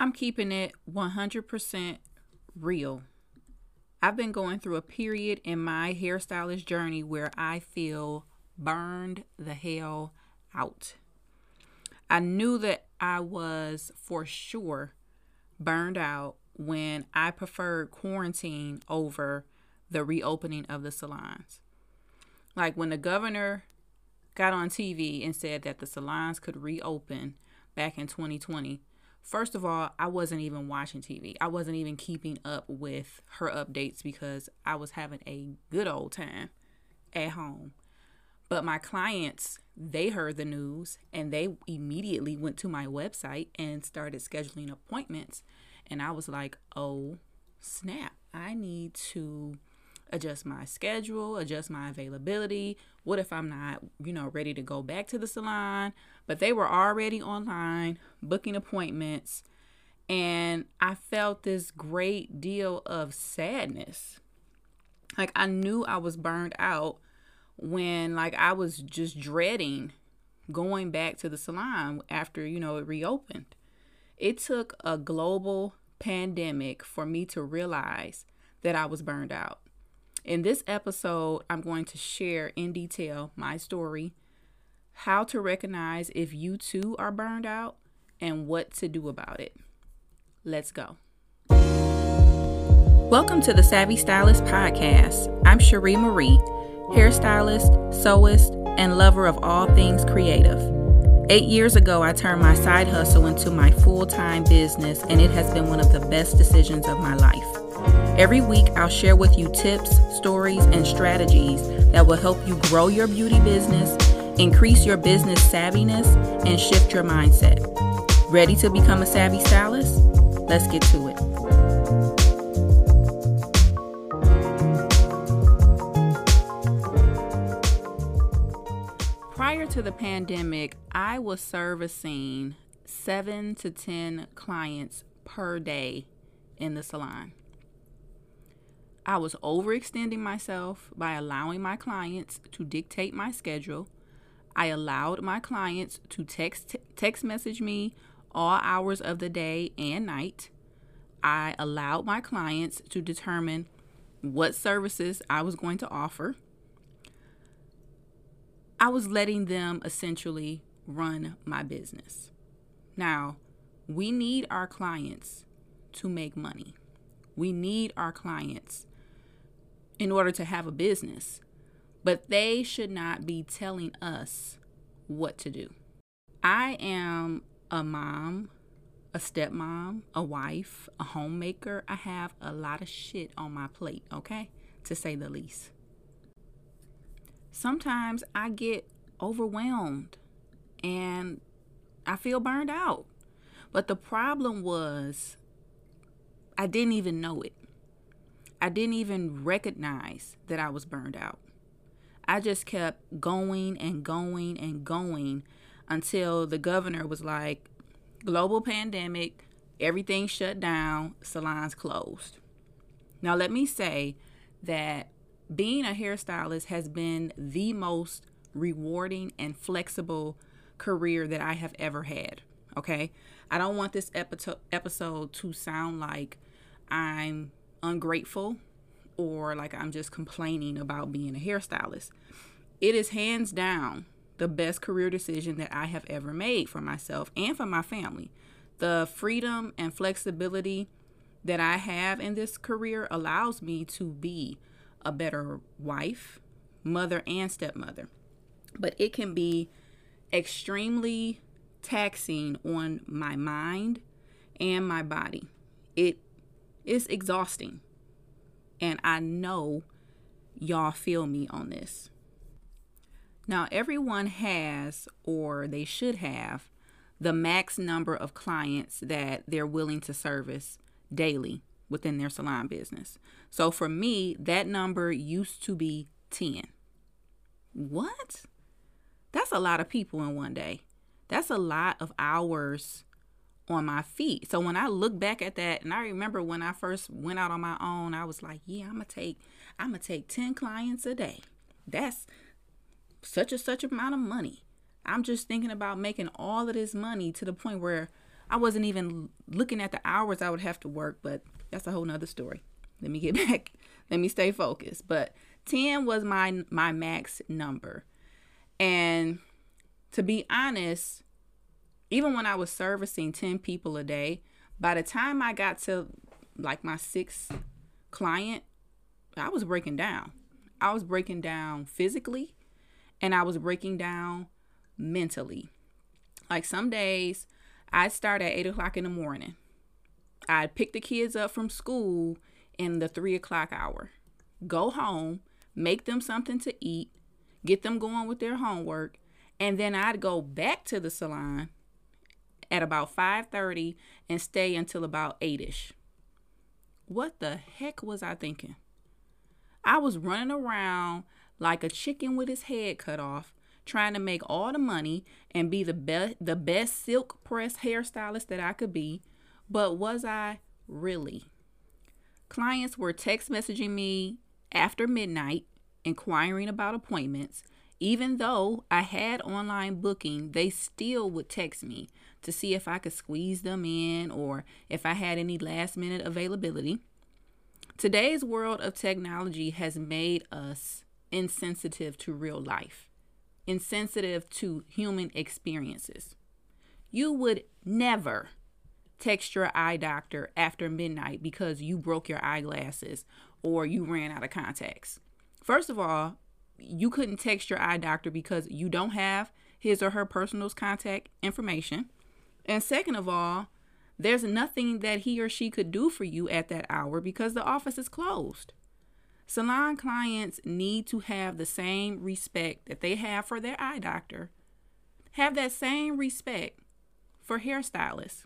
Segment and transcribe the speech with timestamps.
[0.00, 1.98] I'm keeping it 100%
[2.58, 3.02] real.
[4.02, 8.24] I've been going through a period in my hairstylist journey where I feel
[8.56, 10.14] burned the hell
[10.54, 10.94] out.
[12.08, 14.94] I knew that I was for sure
[15.60, 19.44] burned out when I preferred quarantine over
[19.90, 21.60] the reopening of the salons.
[22.56, 23.64] Like when the governor
[24.34, 27.34] got on TV and said that the salons could reopen
[27.74, 28.80] back in 2020,
[29.22, 31.36] first of all, I wasn't even watching TV.
[31.40, 36.12] I wasn't even keeping up with her updates because I was having a good old
[36.12, 36.50] time
[37.12, 37.72] at home.
[38.48, 43.84] But my clients, they heard the news and they immediately went to my website and
[43.84, 45.44] started scheduling appointments.
[45.86, 47.18] And I was like, oh,
[47.60, 48.12] snap.
[48.34, 49.56] I need to
[50.12, 52.76] adjust my schedule, adjust my availability.
[53.04, 55.92] What if I'm not, you know, ready to go back to the salon?
[56.26, 59.42] But they were already online booking appointments.
[60.08, 64.20] And I felt this great deal of sadness.
[65.16, 66.98] Like I knew I was burned out
[67.56, 69.92] when like I was just dreading
[70.50, 73.54] going back to the salon after, you know, it reopened.
[74.16, 78.24] It took a global pandemic for me to realize
[78.62, 79.60] that I was burned out.
[80.24, 84.12] In this episode, I'm going to share in detail my story,
[84.92, 87.76] how to recognize if you too are burned out,
[88.20, 89.56] and what to do about it.
[90.44, 90.96] Let's go.
[93.08, 95.34] Welcome to the Savvy Stylist Podcast.
[95.46, 96.38] I'm Sherrie Marie
[96.90, 100.60] hairstylist, sewist, and lover of all things creative.
[101.30, 105.30] Eight years ago, I turned my side hustle into my full time business, and it
[105.30, 107.59] has been one of the best decisions of my life.
[108.20, 112.88] Every week, I'll share with you tips, stories, and strategies that will help you grow
[112.88, 113.96] your beauty business,
[114.38, 116.06] increase your business savviness,
[116.44, 117.64] and shift your mindset.
[118.30, 120.02] Ready to become a savvy stylist?
[120.50, 121.16] Let's get to it.
[129.34, 136.04] Prior to the pandemic, I was servicing seven to 10 clients per day
[136.58, 137.32] in the salon.
[139.06, 143.88] I was overextending myself by allowing my clients to dictate my schedule.
[144.54, 147.94] I allowed my clients to text text message me
[148.32, 150.50] all hours of the day and night.
[151.22, 153.66] I allowed my clients to determine
[154.22, 156.36] what services I was going to offer.
[158.78, 162.30] I was letting them essentially run my business.
[162.96, 163.36] Now,
[163.86, 165.44] we need our clients
[165.92, 166.74] to make money.
[167.36, 168.86] We need our clients
[170.00, 171.40] in order to have a business,
[172.02, 174.58] but they should not be telling us
[175.06, 175.70] what to do.
[176.42, 178.50] I am a mom,
[179.14, 181.84] a stepmom, a wife, a homemaker.
[181.86, 184.48] I have a lot of shit on my plate, okay?
[184.84, 185.70] To say the least
[187.60, 188.86] sometimes I get
[189.20, 190.16] overwhelmed
[190.82, 191.40] and
[192.06, 193.04] I feel burned out.
[193.72, 195.36] But the problem was,
[196.58, 197.52] I didn't even know it.
[198.60, 201.38] I didn't even recognize that I was burned out.
[202.26, 205.42] I just kept going and going and going
[205.88, 207.68] until the governor was like,
[208.24, 209.48] global pandemic,
[209.80, 212.38] everything shut down, salons closed.
[213.22, 214.16] Now, let me say
[214.62, 215.08] that
[215.54, 220.36] being a hairstylist has been the most rewarding and flexible
[220.78, 222.42] career that I have ever had.
[222.76, 223.10] Okay.
[223.50, 226.38] I don't want this episode to sound like
[226.88, 227.50] I'm
[227.82, 228.56] ungrateful
[229.16, 232.10] or like I'm just complaining about being a hairstylist.
[232.80, 234.06] It is hands down
[234.38, 238.30] the best career decision that I have ever made for myself and for my family.
[238.78, 240.88] The freedom and flexibility
[241.44, 244.58] that I have in this career allows me to be
[245.04, 246.40] a better wife,
[246.82, 248.08] mother, and stepmother.
[248.78, 249.68] But it can be
[250.32, 251.40] extremely
[251.82, 254.00] taxing on my mind
[254.58, 255.44] and my body.
[255.96, 256.18] It
[256.84, 257.80] is exhausting.
[258.80, 259.82] And I know
[260.58, 262.10] y'all feel me on this.
[263.46, 266.70] Now, everyone has, or they should have,
[267.20, 270.78] the max number of clients that they're willing to service
[271.12, 273.18] daily within their salon business.
[273.50, 276.62] So for me, that number used to be 10.
[277.72, 278.42] What?
[279.32, 280.82] That's a lot of people in one day.
[281.28, 283.04] That's a lot of hours
[283.70, 284.50] on my feet.
[284.50, 287.50] So when I look back at that and I remember when I first went out
[287.50, 289.38] on my own, I was like, yeah, I'm to take
[289.78, 291.40] I'm to take 10 clients a day.
[291.86, 292.26] That's
[293.22, 294.64] such a such amount of money.
[295.04, 298.10] I'm just thinking about making all of this money to the point where
[298.50, 301.92] I wasn't even looking at the hours I would have to work, but that's a
[301.92, 302.62] whole nother story.
[303.00, 303.72] Let me get back.
[304.10, 305.08] Let me stay focused.
[305.08, 305.34] But
[305.66, 308.04] 10 was my my max number.
[308.78, 309.38] And
[310.12, 311.22] to be honest,
[312.10, 314.42] even when I was servicing 10 people a day,
[314.78, 316.08] by the time I got to
[316.56, 317.56] like my sixth
[318.10, 318.64] client,
[319.36, 320.32] I was breaking down.
[320.80, 322.54] I was breaking down physically
[323.20, 324.48] and I was breaking down
[324.98, 325.68] mentally.
[326.48, 327.46] Like some days,
[327.92, 329.54] I'd start at 8 o'clock in the morning.
[330.48, 332.38] I'd pick the kids up from school
[332.78, 334.10] in the 3 o'clock hour,
[334.66, 335.40] go home,
[335.74, 337.10] make them something to eat,
[337.64, 339.16] get them going with their homework,
[339.60, 341.68] and then I'd go back to the salon
[342.70, 343.96] at about 5:30
[344.28, 345.92] and stay until about 8ish.
[347.06, 348.76] What the heck was I thinking?
[349.84, 351.24] I was running around
[351.58, 353.52] like a chicken with his head cut off,
[353.84, 358.46] trying to make all the money and be the best the best silk press hairstylist
[358.46, 359.22] that I could be.
[359.68, 361.44] But was I really?
[362.48, 364.38] Clients were text messaging me
[364.72, 365.66] after midnight,
[366.04, 367.62] inquiring about appointments.
[368.00, 372.08] Even though I had online booking, they still would text me
[372.42, 376.22] to see if I could squeeze them in or if I had any last minute
[376.22, 376.98] availability.
[377.96, 383.08] Today's world of technology has made us insensitive to real life,
[383.66, 386.34] insensitive to human experiences.
[387.10, 388.48] You would never
[389.18, 393.24] text your eye doctor after midnight because you broke your eyeglasses
[393.62, 395.20] or you ran out of contacts.
[395.62, 396.36] First of all,
[396.78, 401.28] you couldn't text your eye doctor because you don't have his or her personal contact
[401.42, 402.10] information.
[402.66, 403.68] And second of all,
[404.18, 407.64] there's nothing that he or she could do for you at that hour because the
[407.64, 408.72] office is closed.
[409.46, 414.50] Salon clients need to have the same respect that they have for their eye doctor.
[415.32, 416.80] Have that same respect
[417.42, 418.44] for hairstylists.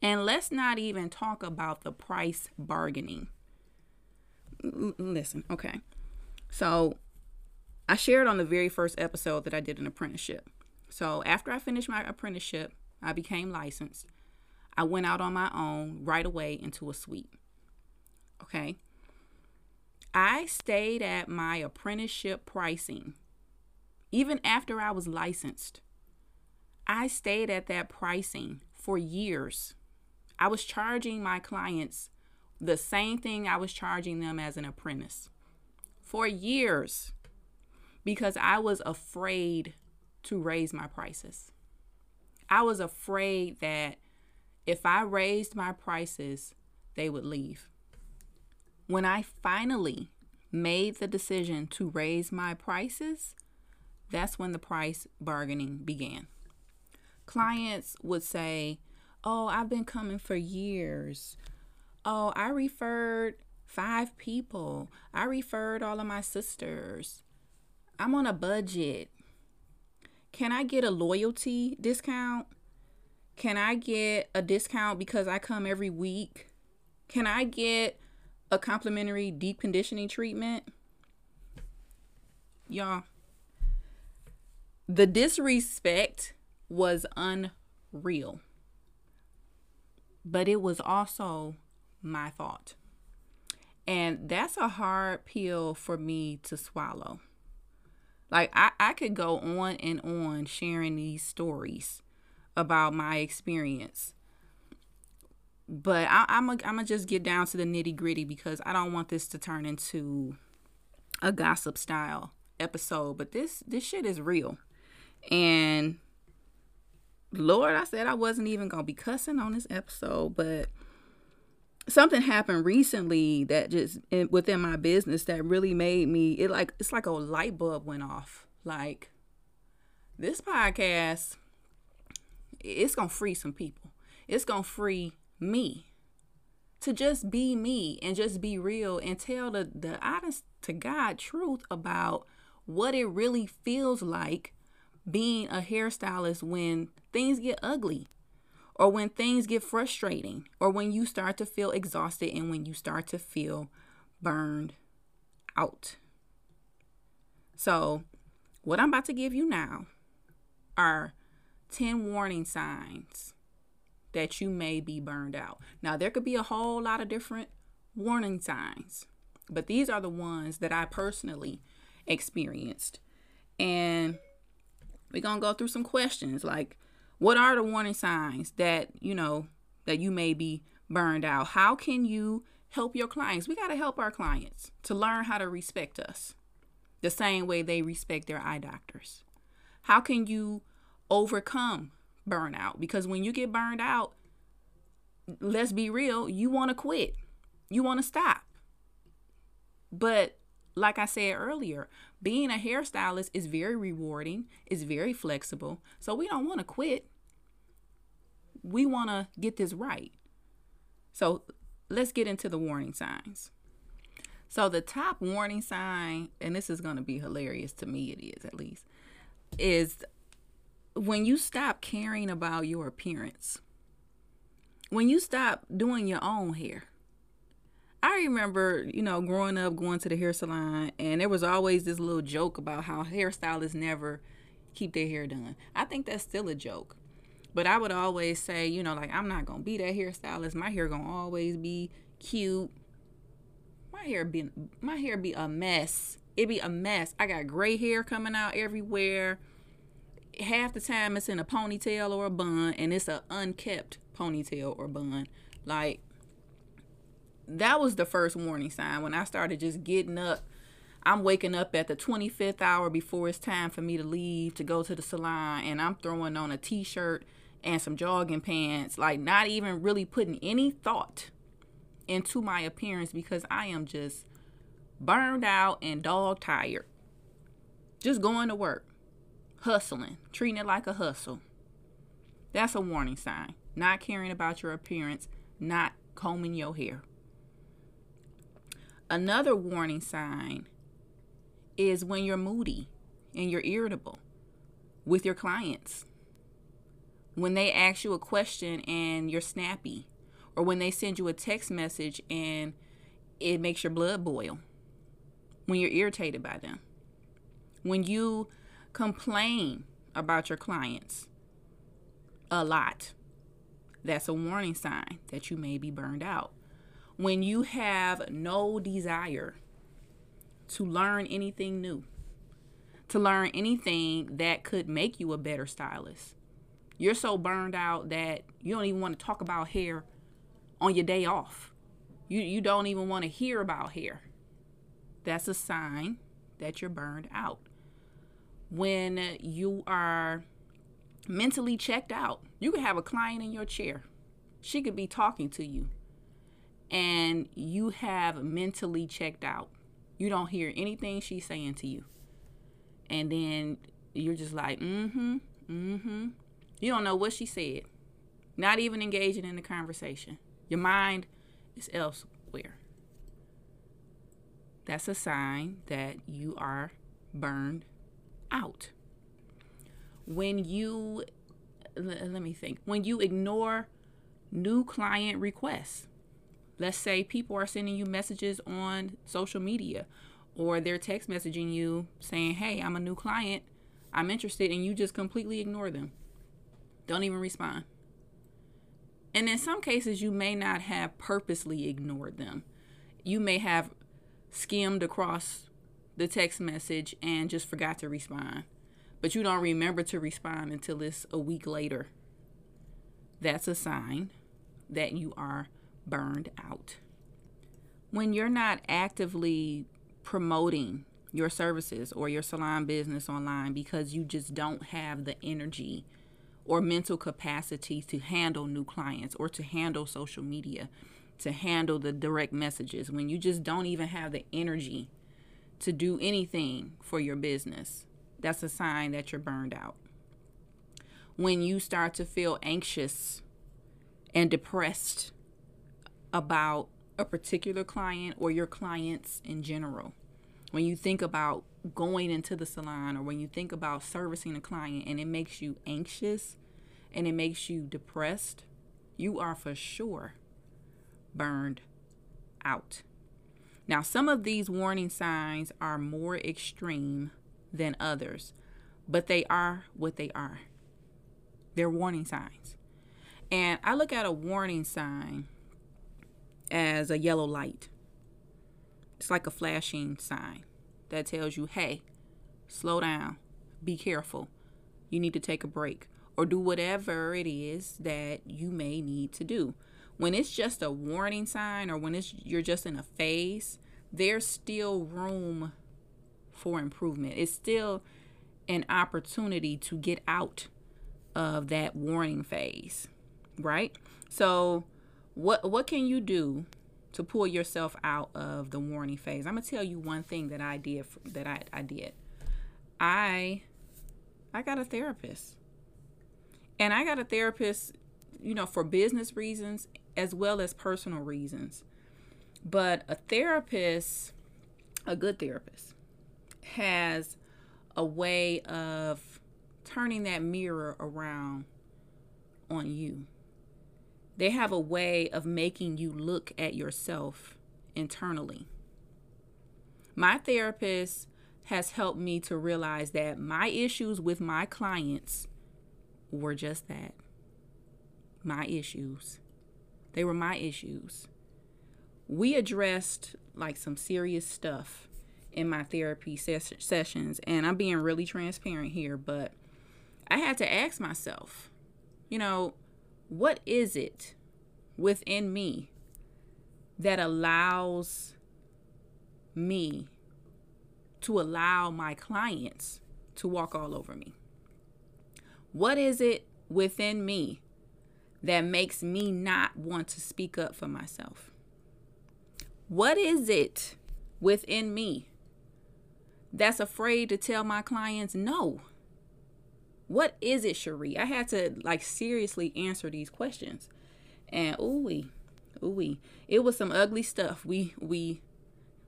[0.00, 3.28] And let's not even talk about the price bargaining.
[4.64, 5.80] L- listen, okay.
[6.48, 6.94] So
[7.88, 10.48] I shared on the very first episode that I did an apprenticeship.
[10.88, 14.06] So after I finished my apprenticeship, I became licensed.
[14.76, 17.32] I went out on my own right away into a suite.
[18.42, 18.76] Okay.
[20.12, 23.14] I stayed at my apprenticeship pricing
[24.12, 25.80] even after I was licensed.
[26.86, 29.74] I stayed at that pricing for years.
[30.38, 32.10] I was charging my clients
[32.60, 35.30] the same thing I was charging them as an apprentice
[36.02, 37.12] for years
[38.04, 39.74] because I was afraid
[40.24, 41.52] to raise my prices.
[42.50, 43.96] I was afraid that
[44.66, 46.54] if I raised my prices,
[46.96, 47.68] they would leave.
[48.86, 50.10] When I finally
[50.50, 53.34] made the decision to raise my prices,
[54.10, 56.26] that's when the price bargaining began.
[57.26, 58.80] Clients would say,
[59.22, 61.36] Oh, I've been coming for years.
[62.04, 63.34] Oh, I referred
[63.66, 64.90] five people.
[65.12, 67.22] I referred all of my sisters.
[67.98, 69.10] I'm on a budget.
[70.32, 72.46] Can I get a loyalty discount?
[73.36, 76.48] Can I get a discount because I come every week?
[77.08, 77.98] Can I get
[78.50, 80.64] a complimentary deep conditioning treatment?
[82.68, 83.02] Y'all,
[84.88, 86.34] the disrespect
[86.68, 88.40] was unreal.
[90.24, 91.56] But it was also
[92.02, 92.74] my fault.
[93.86, 97.20] And that's a hard pill for me to swallow.
[98.30, 102.02] Like I, I could go on and on sharing these stories
[102.56, 104.14] about my experience.
[105.68, 108.92] But I, I'm going to just get down to the nitty gritty because I don't
[108.92, 110.36] want this to turn into
[111.22, 113.18] a gossip style episode.
[113.18, 114.58] But this this shit is real.
[115.30, 115.98] And
[117.32, 120.68] Lord, I said I wasn't even going to be cussing on this episode, but
[121.90, 123.98] something happened recently that just
[124.30, 128.02] within my business that really made me it like it's like a light bulb went
[128.02, 128.46] off.
[128.64, 129.10] Like
[130.18, 131.36] this podcast
[132.62, 133.90] it's gonna free some people.
[134.28, 135.86] It's gonna free me
[136.80, 141.18] to just be me and just be real and tell the the honest to god
[141.18, 142.26] truth about
[142.66, 144.52] what it really feels like
[145.10, 148.08] being a hairstylist when things get ugly
[148.80, 152.72] or when things get frustrating, or when you start to feel exhausted and when you
[152.72, 153.68] start to feel
[154.22, 154.72] burned
[155.54, 155.96] out.
[157.56, 158.04] So,
[158.62, 159.84] what I'm about to give you now
[160.78, 161.12] are
[161.72, 163.34] 10 warning signs
[164.12, 165.58] that you may be burned out.
[165.82, 167.50] Now, there could be a whole lot of different
[167.94, 169.04] warning signs,
[169.50, 171.60] but these are the ones that I personally
[172.06, 172.98] experienced.
[173.58, 174.18] And
[175.12, 176.78] we're going to go through some questions like,
[177.20, 179.46] What are the warning signs that, you know,
[179.84, 181.48] that you may be burned out?
[181.48, 183.46] How can you help your clients?
[183.46, 186.34] We got to help our clients to learn how to respect us
[187.02, 189.22] the same way they respect their eye doctors.
[189.82, 190.62] How can you
[191.10, 191.92] overcome
[192.26, 192.80] burnout?
[192.80, 194.14] Because when you get burned out,
[195.40, 197.16] let's be real, you want to quit.
[197.68, 198.44] You want to stop.
[199.92, 200.38] But
[200.74, 201.90] like I said earlier,
[202.22, 205.80] being a hairstylist is very rewarding, it's very flexible.
[205.98, 207.06] So we don't want to quit.
[208.62, 210.12] We want to get this right.
[211.12, 211.42] So
[211.88, 213.50] let's get into the warning signs.
[214.48, 218.20] So the top warning sign, and this is going to be hilarious to me, it
[218.20, 218.84] is at least,
[219.58, 219.98] is
[220.94, 223.60] when you stop caring about your appearance.
[224.90, 226.84] When you stop doing your own hair.
[228.02, 231.84] I remember, you know, growing up going to the hair salon, and there was always
[231.84, 234.20] this little joke about how hairstylists never
[234.74, 235.56] keep their hair done.
[235.74, 236.96] I think that's still a joke.
[237.54, 240.54] But I would always say, you know, like I'm not gonna be that hairstylist.
[240.54, 242.70] My hair gonna always be cute.
[243.92, 246.16] My hair be my hair be a mess.
[246.36, 247.14] It be a mess.
[247.18, 249.40] I got gray hair coming out everywhere.
[250.38, 254.78] Half the time it's in a ponytail or a bun, and it's a unkept ponytail
[254.78, 255.26] or bun.
[255.66, 256.00] Like
[257.58, 260.40] that was the first warning sign when I started just getting up.
[261.02, 264.64] I'm waking up at the 25th hour before it's time for me to leave to
[264.64, 267.24] go to the salon, and I'm throwing on a t shirt
[267.64, 271.30] and some jogging pants, like not even really putting any thought
[272.06, 274.26] into my appearance because I am just
[275.00, 276.86] burned out and dog tired.
[278.00, 278.84] Just going to work,
[279.62, 281.40] hustling, treating it like a hustle.
[282.52, 283.54] That's a warning sign.
[283.76, 285.28] Not caring about your appearance,
[285.58, 287.02] not combing your hair.
[289.10, 290.68] Another warning sign
[291.76, 292.88] is when you're moody
[293.34, 294.20] and you're irritable
[295.04, 296.06] with your clients.
[297.34, 300.06] When they ask you a question and you're snappy,
[300.54, 302.72] or when they send you a text message and
[303.40, 304.60] it makes your blood boil,
[305.66, 306.78] when you're irritated by them,
[307.82, 308.46] when you
[308.92, 309.82] complain
[310.14, 311.26] about your clients
[312.48, 313.12] a lot,
[314.04, 316.52] that's a warning sign that you may be burned out
[317.20, 319.54] when you have no desire
[320.66, 322.02] to learn anything new,
[323.08, 326.34] to learn anything that could make you a better stylist.
[326.96, 330.04] You're so burned out that you don't even want to talk about hair
[330.80, 331.74] on your day off.
[332.26, 334.22] You you don't even want to hear about hair.
[335.24, 336.16] That's a sign
[336.58, 337.58] that you're burned out.
[338.70, 340.44] When you are
[341.28, 344.04] mentally checked out, you could have a client in your chair.
[344.62, 345.90] She could be talking to you
[346.90, 349.68] and you have mentally checked out.
[350.18, 352.04] You don't hear anything she's saying to you.
[353.08, 353.78] And then
[354.12, 355.36] you're just like, mm hmm,
[355.68, 356.28] mm hmm.
[356.80, 357.82] You don't know what she said.
[358.56, 360.38] Not even engaging in the conversation.
[360.68, 361.26] Your mind
[361.76, 362.76] is elsewhere.
[364.84, 366.92] That's a sign that you are
[367.32, 367.84] burned
[368.50, 368.90] out.
[370.26, 371.24] When you,
[371.96, 373.88] let me think, when you ignore
[374.50, 376.06] new client requests,
[376.80, 380.06] Let's say people are sending you messages on social media
[380.56, 383.62] or they're text messaging you saying, Hey, I'm a new client.
[384.14, 384.70] I'm interested.
[384.70, 386.12] And you just completely ignore them.
[387.06, 387.84] Don't even respond.
[389.34, 392.64] And in some cases, you may not have purposely ignored them.
[393.24, 393.90] You may have
[394.50, 395.68] skimmed across
[396.16, 398.64] the text message and just forgot to respond.
[399.20, 402.08] But you don't remember to respond until it's a week later.
[403.38, 404.30] That's a sign
[404.88, 405.68] that you are
[406.06, 406.96] burned out.
[408.10, 409.86] When you're not actively
[410.22, 416.04] promoting your services or your salon business online because you just don't have the energy
[416.64, 420.88] or mental capacity to handle new clients or to handle social media,
[421.38, 425.08] to handle the direct messages, when you just don't even have the energy
[425.80, 428.04] to do anything for your business,
[428.38, 429.94] that's a sign that you're burned out.
[431.36, 433.42] When you start to feel anxious
[434.34, 435.32] and depressed
[436.32, 440.12] about a particular client or your clients in general.
[440.70, 444.60] When you think about going into the salon or when you think about servicing a
[444.60, 446.56] client and it makes you anxious
[447.12, 448.64] and it makes you depressed,
[449.16, 450.34] you are for sure
[451.34, 451.80] burned
[452.64, 453.02] out.
[453.86, 457.32] Now, some of these warning signs are more extreme
[457.72, 458.52] than others,
[459.08, 460.60] but they are what they are.
[461.74, 462.76] They're warning signs.
[463.50, 465.48] And I look at a warning sign
[466.70, 467.88] as a yellow light.
[469.18, 470.64] It's like a flashing sign
[471.10, 472.02] that tells you, hey,
[472.68, 473.36] slow down,
[473.84, 474.48] be careful,
[475.10, 476.06] you need to take a break.
[476.36, 479.74] or do whatever it is that you may need to do.
[480.16, 483.78] When it's just a warning sign or when it's you're just in a phase,
[484.12, 485.72] there's still room
[486.52, 487.34] for improvement.
[487.36, 488.02] It's still
[488.68, 490.68] an opportunity to get out
[491.34, 493.06] of that warning phase,
[493.58, 493.94] right?
[494.30, 494.84] So,
[495.40, 496.66] what what can you do
[497.12, 499.46] to pull yourself out of the warning phase?
[499.46, 502.12] I'm gonna tell you one thing that I did that I, I did.
[503.00, 503.62] I
[504.52, 505.56] I got a therapist,
[506.78, 507.96] and I got a therapist,
[508.42, 511.84] you know, for business reasons as well as personal reasons.
[512.62, 514.32] But a therapist,
[515.06, 515.94] a good therapist,
[516.74, 517.36] has
[517.96, 519.40] a way of
[519.84, 521.64] turning that mirror around
[522.70, 523.26] on you.
[524.36, 527.56] They have a way of making you look at yourself
[527.94, 528.66] internally.
[530.14, 531.28] My therapist
[531.64, 535.46] has helped me to realize that my issues with my clients
[536.30, 537.14] were just that
[538.42, 539.38] my issues.
[540.12, 541.28] They were my issues.
[542.28, 545.08] We addressed like some serious stuff
[545.52, 549.52] in my therapy ses- sessions, and I'm being really transparent here, but
[550.30, 551.70] I had to ask myself,
[552.28, 552.74] you know,
[553.30, 554.34] what is it
[554.96, 555.88] within me
[556.98, 558.34] that allows
[559.54, 560.08] me
[561.20, 563.00] to allow my clients
[563.36, 564.34] to walk all over me?
[565.72, 567.60] What is it within me
[568.42, 571.52] that makes me not want to speak up for myself?
[572.88, 573.94] What is it
[574.40, 575.28] within me
[576.52, 578.80] that's afraid to tell my clients no?
[580.10, 581.16] What is it, Sherrie?
[581.16, 583.88] I had to like seriously answer these questions.
[584.48, 585.22] And ooh
[585.84, 586.16] ooh
[586.48, 588.40] it was some ugly stuff we we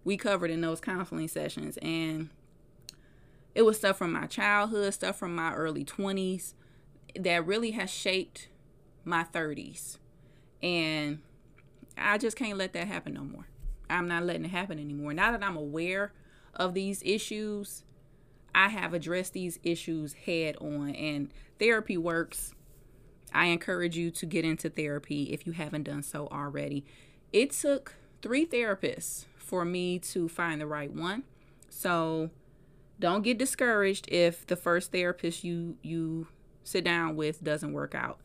[0.05, 2.31] we covered in those counseling sessions and
[3.53, 6.55] it was stuff from my childhood, stuff from my early 20s
[7.19, 8.47] that really has shaped
[9.05, 9.99] my 30s.
[10.63, 11.19] And
[11.99, 13.49] I just can't let that happen no more.
[13.91, 15.15] I'm not letting it happen anymore.
[15.15, 16.13] Now that I'm aware
[16.55, 17.83] of these issues,
[18.55, 22.55] I have addressed these issues head on, and therapy works.
[23.33, 26.85] I encourage you to get into therapy if you haven't done so already.
[27.33, 31.25] It took three therapists for me to find the right one.
[31.71, 32.31] So
[33.01, 36.29] don't get discouraged if the first therapist you you
[36.63, 38.21] sit down with doesn't work out.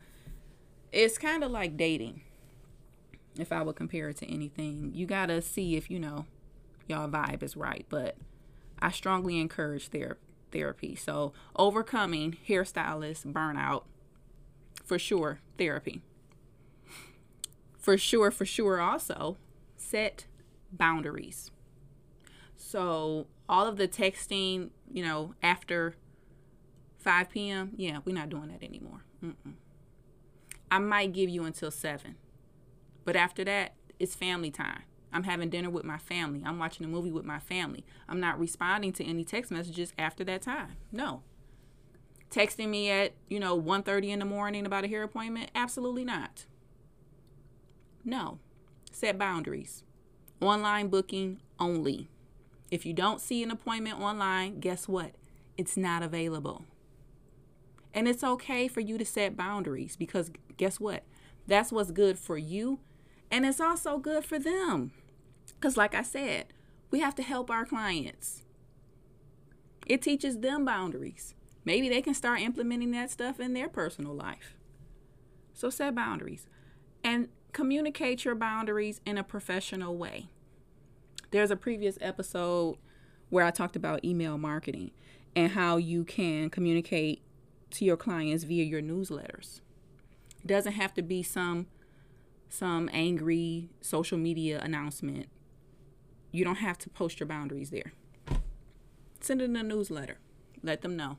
[0.92, 2.22] It's kind of like dating.
[3.38, 6.26] If I would compare it to anything, you got to see if you know
[6.86, 7.86] y'all vibe is right.
[7.88, 8.16] But
[8.80, 10.18] I strongly encourage ther-
[10.50, 10.94] therapy.
[10.94, 13.84] So, overcoming hairstylist burnout,
[14.84, 16.02] for sure, therapy.
[17.78, 19.36] For sure, for sure, also
[19.76, 20.26] set
[20.72, 21.50] boundaries.
[22.56, 25.94] So, all of the texting, you know, after
[26.98, 29.04] 5 p.m., yeah, we're not doing that anymore.
[29.24, 29.54] Mm-mm.
[30.70, 32.16] I might give you until 7.
[33.04, 34.82] But after that, it's family time.
[35.12, 36.42] I'm having dinner with my family.
[36.44, 37.84] I'm watching a movie with my family.
[38.08, 40.76] I'm not responding to any text messages after that time.
[40.92, 41.22] No.
[42.30, 45.50] Texting me at, you know, 1:30 in the morning about a hair appointment?
[45.54, 46.44] Absolutely not.
[48.04, 48.38] No.
[48.92, 49.82] Set boundaries.
[50.40, 52.08] Online booking only.
[52.70, 55.12] If you don't see an appointment online, guess what?
[55.56, 56.66] It's not available.
[57.94, 61.02] And it's okay for you to set boundaries because guess what?
[61.46, 62.80] That's what's good for you
[63.30, 64.92] and it's also good for them.
[65.58, 66.46] Because, like I said,
[66.90, 68.42] we have to help our clients.
[69.86, 71.34] It teaches them boundaries.
[71.64, 74.54] Maybe they can start implementing that stuff in their personal life.
[75.52, 76.46] So, set boundaries
[77.02, 80.28] and communicate your boundaries in a professional way.
[81.30, 82.78] There's a previous episode
[83.30, 84.92] where I talked about email marketing
[85.34, 87.22] and how you can communicate
[87.70, 89.60] to your clients via your newsletters.
[90.42, 91.66] It doesn't have to be some
[92.48, 95.28] some angry social media announcement,
[96.30, 97.92] you don't have to post your boundaries there.
[99.20, 100.18] Send it in a newsletter.
[100.62, 101.18] Let them know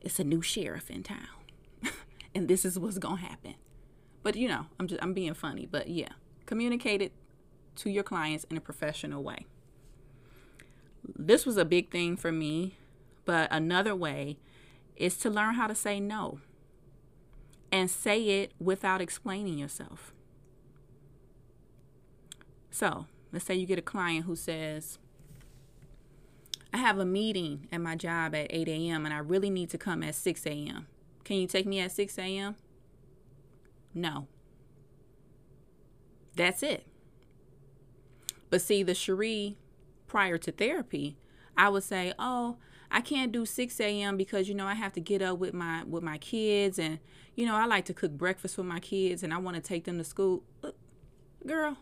[0.00, 1.28] it's a new sheriff in town,
[2.34, 3.54] and this is what's gonna happen.
[4.22, 6.10] But you know, I'm just I'm being funny, but yeah,
[6.46, 7.12] communicate it
[7.76, 9.46] to your clients in a professional way.
[11.16, 12.76] This was a big thing for me,
[13.24, 14.38] but another way
[14.96, 16.40] is to learn how to say no
[17.72, 20.14] and say it without explaining yourself.
[22.70, 24.98] So let's say you get a client who says,
[26.72, 29.04] I have a meeting at my job at 8 a.m.
[29.04, 30.86] and I really need to come at 6 a.m.
[31.24, 32.56] Can you take me at 6 a.m.?
[33.92, 34.26] No.
[36.36, 36.86] That's it.
[38.50, 39.56] But see, the Sherrie
[40.06, 41.16] prior to therapy,
[41.56, 42.56] I would say, Oh,
[42.90, 44.16] I can't do 6 a.m.
[44.16, 47.00] because you know I have to get up with my with my kids and
[47.34, 49.84] you know I like to cook breakfast for my kids and I want to take
[49.84, 50.44] them to school.
[51.46, 51.76] Girl,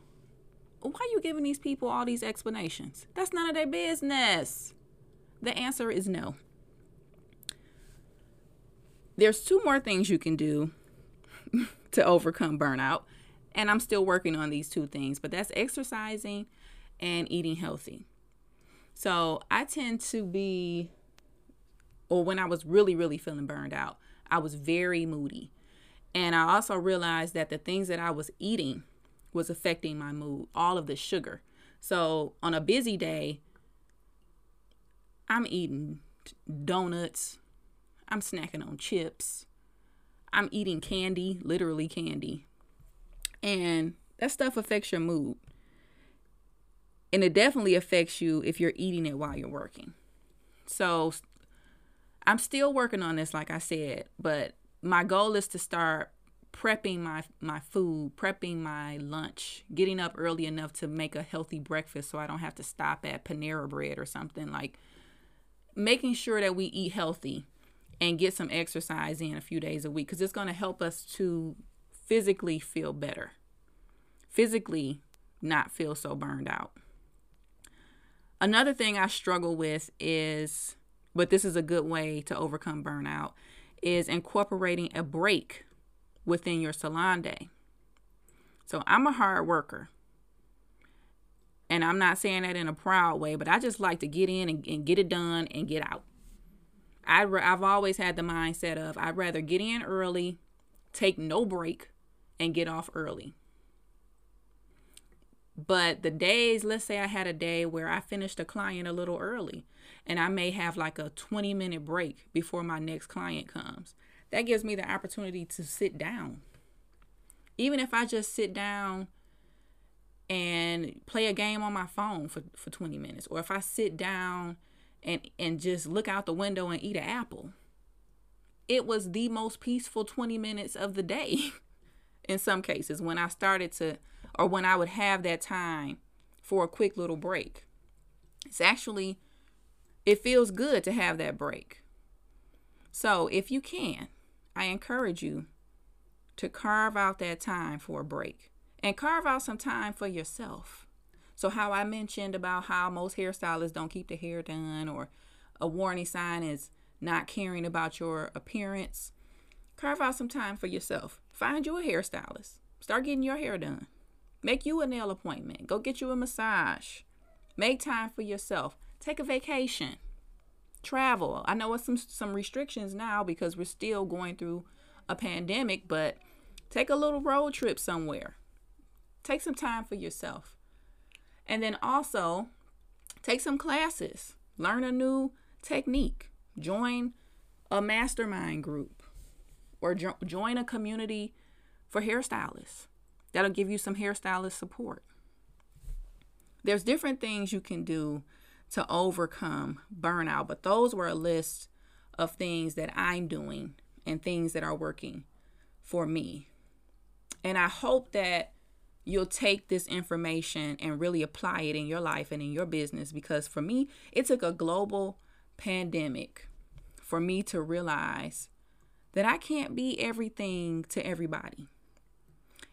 [0.91, 3.07] why are you giving these people all these explanations?
[3.15, 4.75] That's none of their business.
[5.41, 6.35] The answer is no.
[9.17, 10.71] There's two more things you can do
[11.93, 13.03] to overcome burnout,
[13.55, 16.47] and I'm still working on these two things, but that's exercising
[16.99, 18.07] and eating healthy.
[18.95, 20.91] So I tend to be,
[22.09, 23.99] or when I was really, really feeling burned out,
[24.31, 25.51] I was very moody.
[26.15, 28.85] And I also realized that the things that I was eating
[29.33, 31.43] was affecting my mood, all of the sugar.
[31.81, 33.41] So on a busy day,
[35.29, 36.01] I'm eating
[36.65, 37.39] donuts,
[38.09, 39.47] I'm snacking on chips,
[40.33, 42.47] I'm eating candy, literally candy.
[43.43, 45.37] And that stuff affects your mood.
[47.13, 49.93] And it definitely affects you if you're eating it while you're working.
[50.67, 51.13] So
[52.27, 56.11] I'm still working on this, like I said, but my goal is to start
[56.53, 61.59] prepping my my food, prepping my lunch, getting up early enough to make a healthy
[61.59, 64.79] breakfast so I don't have to stop at Panera bread or something like
[65.75, 67.47] making sure that we eat healthy
[68.01, 70.83] and get some exercise in a few days a week cuz it's going to help
[70.83, 71.57] us to
[71.91, 73.33] physically feel better.
[74.29, 75.01] Physically
[75.41, 76.73] not feel so burned out.
[78.41, 80.77] Another thing I struggle with is
[81.15, 83.33] but this is a good way to overcome burnout
[83.83, 85.65] is incorporating a break
[86.25, 87.49] within your salon day.
[88.65, 89.91] So I'm a hard worker.
[91.69, 94.29] And I'm not saying that in a proud way, but I just like to get
[94.29, 96.03] in and, and get it done and get out.
[97.07, 100.39] I, I've always had the mindset of I'd rather get in early,
[100.93, 101.89] take no break,
[102.39, 103.35] and get off early.
[105.57, 108.93] But the days, let's say I had a day where I finished a client a
[108.93, 109.67] little early
[110.07, 113.95] and I may have like a 20 minute break before my next client comes
[114.33, 116.41] that gives me the opportunity to sit down.
[117.59, 119.07] Even if I just sit down
[120.29, 123.97] and play a game on my phone for, for 20 minutes, or if I sit
[123.97, 124.57] down
[125.03, 127.51] and, and just look out the window and eat an apple,
[128.69, 131.53] it was the most peaceful 20 minutes of the day
[132.29, 133.99] in some cases when I started to,
[134.39, 135.99] or when I would have that time
[136.41, 137.67] for a quick little break.
[138.47, 139.19] It's actually,
[140.07, 141.83] it feels good to have that break.
[142.91, 144.09] So if you can,
[144.55, 145.47] I encourage you
[146.37, 148.51] to carve out that time for a break
[148.83, 150.87] and carve out some time for yourself.
[151.35, 155.09] So, how I mentioned about how most hairstylists don't keep the hair done, or
[155.61, 159.13] a warning sign is not caring about your appearance,
[159.77, 161.21] carve out some time for yourself.
[161.33, 162.59] Find you a hairstylist.
[162.81, 163.87] Start getting your hair done.
[164.43, 165.67] Make you a nail appointment.
[165.67, 167.01] Go get you a massage.
[167.57, 168.77] Make time for yourself.
[169.01, 169.97] Take a vacation
[170.83, 171.45] travel.
[171.47, 174.65] I know it's some some restrictions now because we're still going through
[175.09, 176.17] a pandemic, but
[176.71, 178.37] take a little road trip somewhere.
[179.23, 180.57] Take some time for yourself.
[181.47, 182.49] And then also
[183.23, 184.35] take some classes.
[184.59, 186.31] Learn a new technique.
[186.59, 187.13] Join
[187.71, 189.03] a mastermind group
[189.81, 191.35] or jo- join a community
[191.89, 192.87] for hairstylists.
[193.33, 195.03] That'll give you some hairstylist support.
[196.65, 198.23] There's different things you can do
[198.73, 200.49] to overcome burnout.
[200.49, 201.69] But those were a list
[202.19, 203.75] of things that I'm doing
[204.07, 205.25] and things that are working
[205.81, 206.49] for me.
[207.45, 208.53] And I hope that
[209.05, 213.13] you'll take this information and really apply it in your life and in your business
[213.13, 215.19] because for me, it took a global
[215.57, 216.49] pandemic
[216.97, 218.49] for me to realize
[219.13, 221.67] that I can't be everything to everybody.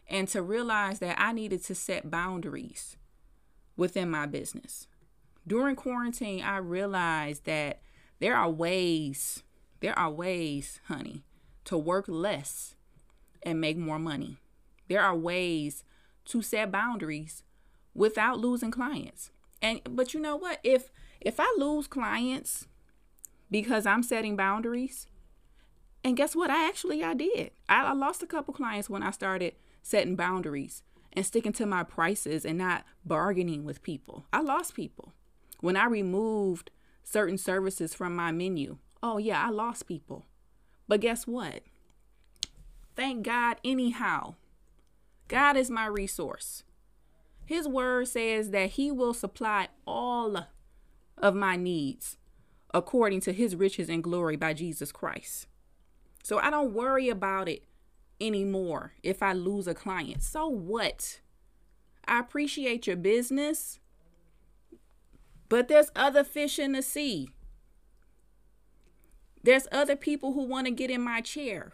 [0.08, 2.96] And to realize that I needed to set boundaries
[3.76, 4.88] within my business
[5.46, 7.80] during quarantine, I realized that
[8.18, 9.42] there are ways,
[9.80, 11.24] there are ways, honey,
[11.64, 12.74] to work less
[13.42, 14.38] and make more money.
[14.88, 15.84] There are ways
[16.26, 17.42] to set boundaries
[17.94, 19.30] without losing clients.
[19.62, 20.58] And but you know what?
[20.62, 22.66] If if I lose clients
[23.50, 25.06] because I'm setting boundaries,
[26.04, 26.50] and guess what?
[26.50, 27.50] I actually I did.
[27.68, 31.82] I, I lost a couple clients when I started setting boundaries and sticking to my
[31.82, 34.26] prices and not bargaining with people.
[34.32, 35.12] I lost people.
[35.60, 36.70] When I removed
[37.02, 40.26] certain services from my menu, oh yeah, I lost people.
[40.88, 41.62] But guess what?
[42.96, 44.34] Thank God, anyhow.
[45.28, 46.64] God is my resource.
[47.44, 50.46] His word says that He will supply all
[51.16, 52.16] of my needs
[52.72, 55.48] according to His riches and glory by Jesus Christ.
[56.22, 57.64] So I don't worry about it
[58.20, 60.22] anymore if I lose a client.
[60.22, 61.20] So what?
[62.06, 63.79] I appreciate your business.
[65.50, 67.28] But there's other fish in the sea.
[69.42, 71.72] There's other people who want to get in my chair.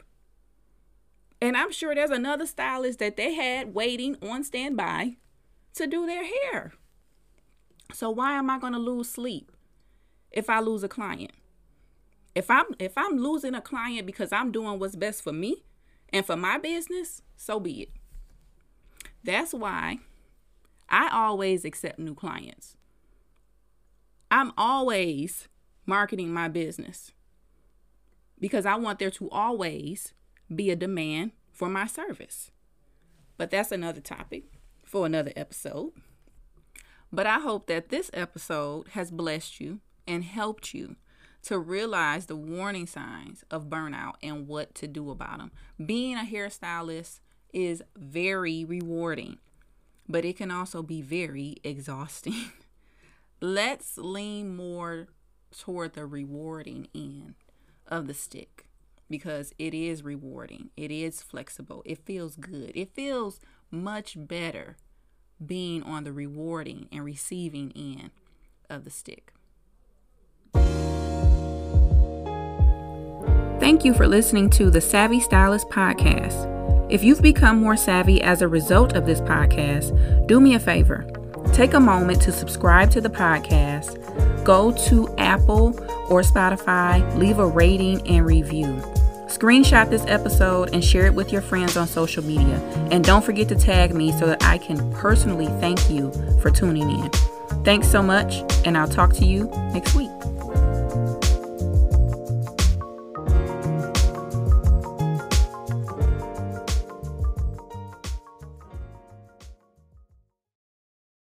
[1.43, 5.17] And I'm sure there's another stylist that they had waiting on standby
[5.75, 6.73] to do their hair.
[7.93, 9.53] So why am I going to lose sleep
[10.31, 11.33] if I lose a client?
[12.35, 15.65] If I'm if I'm losing a client because I'm doing what's best for me
[16.09, 17.91] and for my business, so be it.
[19.23, 19.99] That's why
[20.89, 22.77] I always accept new clients.
[24.31, 25.49] I'm always
[25.87, 27.12] marketing my business
[28.41, 30.12] because I want there to always
[30.55, 32.51] be a demand for my service.
[33.37, 34.45] But that's another topic
[34.85, 35.93] for another episode.
[37.12, 40.97] But I hope that this episode has blessed you and helped you
[41.43, 45.53] to realize the warning signs of burnout and what to do about them.
[45.85, 47.21] Being a hairstylist
[47.53, 49.39] is very rewarding,
[50.09, 52.51] but it can also be very exhausting.
[53.40, 55.09] Let's lean more
[55.57, 57.35] toward the rewarding end
[57.87, 58.66] of the stick
[59.11, 60.70] because it is rewarding.
[60.77, 61.83] It is flexible.
[61.85, 62.72] It feels good.
[62.75, 63.38] It feels
[63.70, 64.79] much better
[65.44, 68.11] being on the rewarding and receiving end
[68.70, 69.35] of the stick.
[73.61, 76.55] Thank you for listening to the Savvy Stylist podcast.
[76.90, 81.07] If you've become more savvy as a result of this podcast, do me a favor.
[81.57, 83.97] Take a moment to subscribe to the podcast.
[84.45, 85.69] Go to Apple
[86.11, 88.66] or Spotify, leave a rating and review.
[89.25, 92.59] Screenshot this episode and share it with your friends on social media.
[92.90, 96.90] And don't forget to tag me so that I can personally thank you for tuning
[96.90, 97.11] in.
[97.64, 98.35] Thanks so much,
[98.66, 100.11] and I'll talk to you next week.